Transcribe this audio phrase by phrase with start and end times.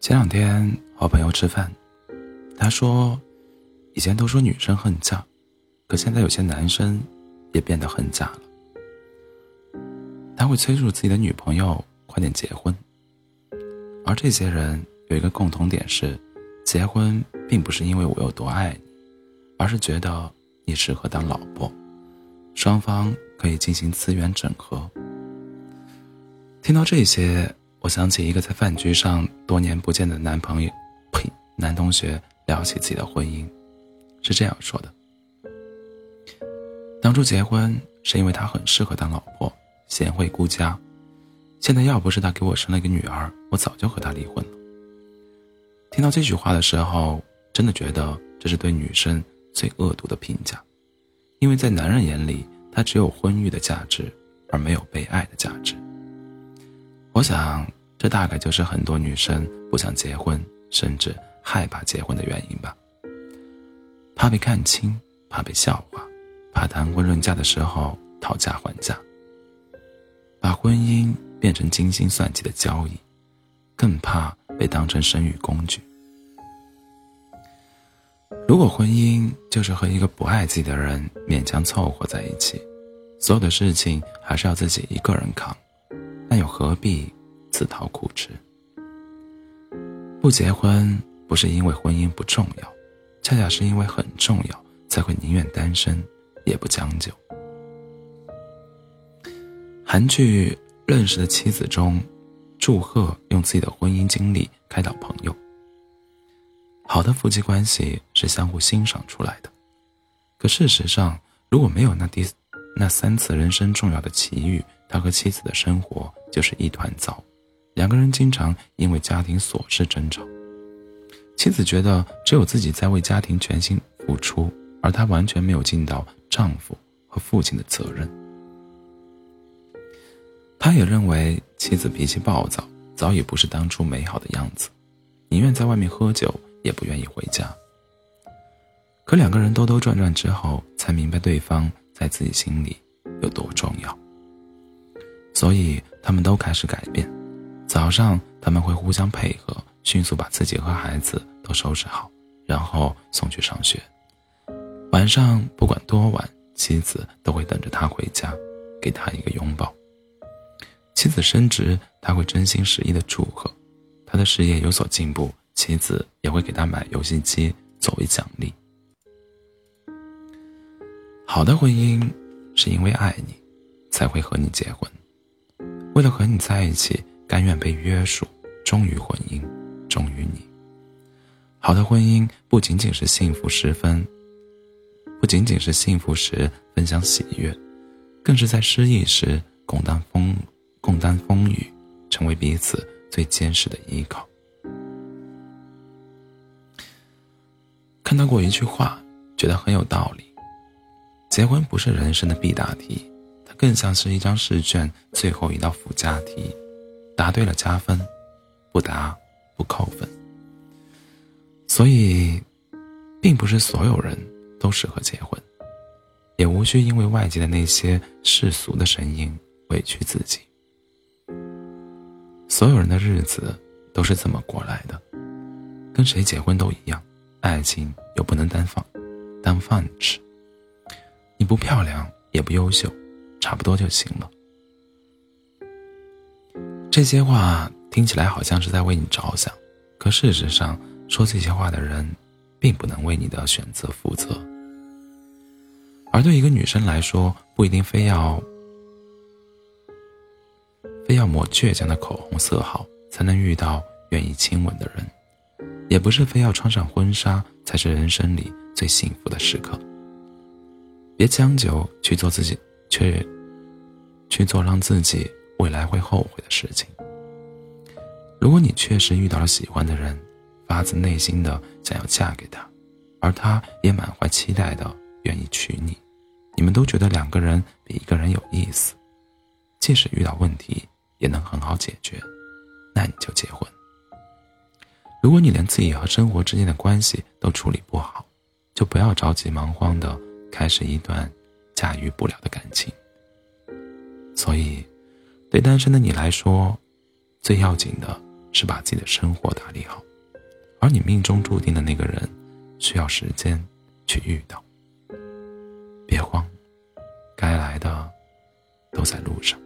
[0.00, 1.70] 前两天和朋友吃饭，
[2.56, 3.20] 他说，
[3.92, 5.22] 以前都说女生恨嫁，
[5.86, 6.98] 可现在有些男生
[7.52, 8.40] 也变得恨嫁了。
[10.34, 12.74] 他会催促自己的女朋友快点结婚，
[14.06, 16.18] 而这些人有一个共同点是，
[16.64, 18.90] 结婚并不是因为我有多爱你，
[19.58, 20.32] 而是觉得
[20.64, 21.70] 你适合当老婆，
[22.54, 24.90] 双方可以进行资源整合。
[26.62, 27.54] 听到这些。
[27.80, 30.70] 我想起一个在饭局上多年不见的男朋友，
[31.12, 33.48] 呸，男同学聊起自己的婚姻，
[34.20, 34.92] 是这样说的：
[37.00, 39.50] 当初结婚是因为他很适合当老婆，
[39.88, 40.78] 贤惠顾家。
[41.58, 44.50] 现在要不是他给我生了一个女儿，我早就和他离婚了。
[45.90, 47.22] 听到这句话的时候，
[47.52, 49.22] 真的觉得这是对女生
[49.54, 50.62] 最恶毒的评价，
[51.38, 54.12] 因为在男人眼里，她只有婚育的价值，
[54.50, 55.74] 而没有被爱的价值。
[57.20, 62.74] 我想，这大概就是很多女生不想结婚，甚至害怕结婚的原因吧。
[64.16, 66.02] 怕被看清，怕被笑话，
[66.54, 68.98] 怕谈婚论嫁的时候讨价还价，
[70.40, 72.92] 把婚姻变成精心算计的交易，
[73.76, 75.78] 更怕被当成生育工具。
[78.48, 82.58] 如果婚姻就是和一个不爱自己的人勉强凑合在一起，
[83.20, 85.54] 所有的事情还是要自己一个人扛。
[86.32, 87.12] 那又何必
[87.60, 88.30] 自讨苦吃？
[90.18, 92.72] 不结婚不是因为婚姻不重要，
[93.20, 96.02] 恰恰是因为很重要，才会宁愿单身
[96.46, 97.12] 也不将就。
[99.84, 100.52] 韩剧
[100.86, 102.00] 《认识的妻子》中，
[102.58, 105.36] 祝贺用自己的婚姻经历开导朋友。
[106.86, 109.52] 好的夫妻关系是相互欣赏出来的，
[110.38, 112.26] 可事实上，如果没有那第
[112.74, 116.10] 那三次人生重要的奇遇，他和妻子的生活。
[116.32, 117.20] 就是一团糟，
[117.74, 120.22] 两个人经常因为家庭琐事争吵。
[121.36, 126.76] 妻子觉得只有自己在为家庭全心付出，而她完全没有尽到丈夫
[127.08, 128.08] 和父亲的责任。
[130.58, 132.62] 他也认为妻子脾气暴躁，
[132.94, 134.68] 早已不是当初美好的样子，
[135.30, 136.32] 宁愿在外面喝酒，
[136.62, 137.50] 也不愿意回家。
[139.06, 142.76] 可两个人兜兜转转之后，才明白对方在自己心里
[143.22, 143.98] 有多重要。
[145.32, 147.10] 所以他们都开始改变。
[147.70, 152.10] 早上他们会互相配合，迅速把自己和孩子都收拾好，
[152.44, 153.80] 然后送去上学。
[154.90, 158.34] 晚上不管多晚，妻子都会等着他回家，
[158.82, 159.72] 给他一个拥抱。
[160.96, 163.48] 妻子升职，他会真心实意的祝贺；
[164.04, 168.52] 他的事业有所进步，妻子也会给他买游戏机作为奖励。
[171.24, 172.04] 好的婚姻
[172.56, 173.40] 是因为爱你，
[173.92, 174.90] 才会和你结婚。
[175.94, 178.26] 为了和你在一起，甘愿被约束，
[178.64, 179.40] 忠于婚姻，
[179.88, 180.40] 忠于你。
[181.60, 184.04] 好的婚姻不仅仅是幸福时分，
[185.20, 187.56] 不仅仅是幸福时分享喜悦，
[188.24, 190.36] 更是在失意时共担风
[190.80, 191.72] 共担风雨，
[192.10, 194.28] 成为彼此最坚实的依靠。
[198.02, 199.00] 看到过一句话，
[199.36, 200.24] 觉得很有道理：
[201.30, 203.08] 结婚不是人生的必答题。
[203.46, 206.52] 它更像是一张试卷最后一道附加题，
[207.20, 208.00] 答对了加分，
[208.72, 209.14] 不答
[209.54, 210.08] 不扣分。
[211.68, 212.42] 所以，
[213.20, 214.16] 并不是所有人
[214.58, 215.38] 都适合结婚，
[216.38, 219.38] 也无需因为外界的那些世俗的声音
[219.68, 220.40] 委屈自己。
[222.48, 223.54] 所有人的日子
[223.92, 224.98] 都是这么过来的，
[225.92, 227.02] 跟谁结婚都一样，
[227.42, 228.82] 爱情又不能当饭
[229.42, 230.18] 当饭吃。
[231.36, 232.90] 你不漂亮，也不优秀。
[233.42, 234.30] 差不多就行了。
[236.90, 239.52] 这些话听起来好像是在为你着想，
[239.96, 240.78] 可事实上，
[241.08, 242.08] 说这些话的人，
[242.58, 244.38] 并不能为你的选择负责。
[246.12, 248.42] 而对一个女生来说，不一定非要
[251.06, 255.06] 非要抹倔强的口红色号才能遇到愿意亲吻的人，
[255.88, 259.78] 也不是非要穿上婚纱才是人生里最幸福的时刻。
[261.16, 262.58] 别将就去做自己。
[262.92, 263.24] 却
[264.28, 266.88] 去做让自己未来会后悔的事情。
[268.40, 270.18] 如果你确实遇到了喜欢的人，
[270.66, 272.66] 发自内心的想要嫁给他，
[273.20, 274.90] 而他也满怀期待的
[275.24, 275.96] 愿意娶你，
[276.56, 278.94] 你们都觉得两个人比一个人有意思，
[279.78, 282.18] 即使遇到问题也能很好解决，
[282.94, 283.70] 那你就结婚。
[285.22, 288.24] 如果你连自己和生活之间的关系都处理不好，
[288.74, 290.18] 就不要着急忙慌的
[290.50, 291.30] 开始一段。
[291.72, 292.92] 驾驭不了的感情，
[294.36, 294.84] 所以，
[295.50, 296.78] 对单身的你来说，
[297.42, 298.20] 最要紧的
[298.52, 300.00] 是把自己的生活打理好，
[300.80, 302.28] 而你命中注定的那个人，
[302.78, 303.62] 需要时间
[304.06, 304.62] 去遇到。
[306.06, 306.46] 别慌，
[307.36, 308.08] 该来的
[308.92, 309.58] 都在路上。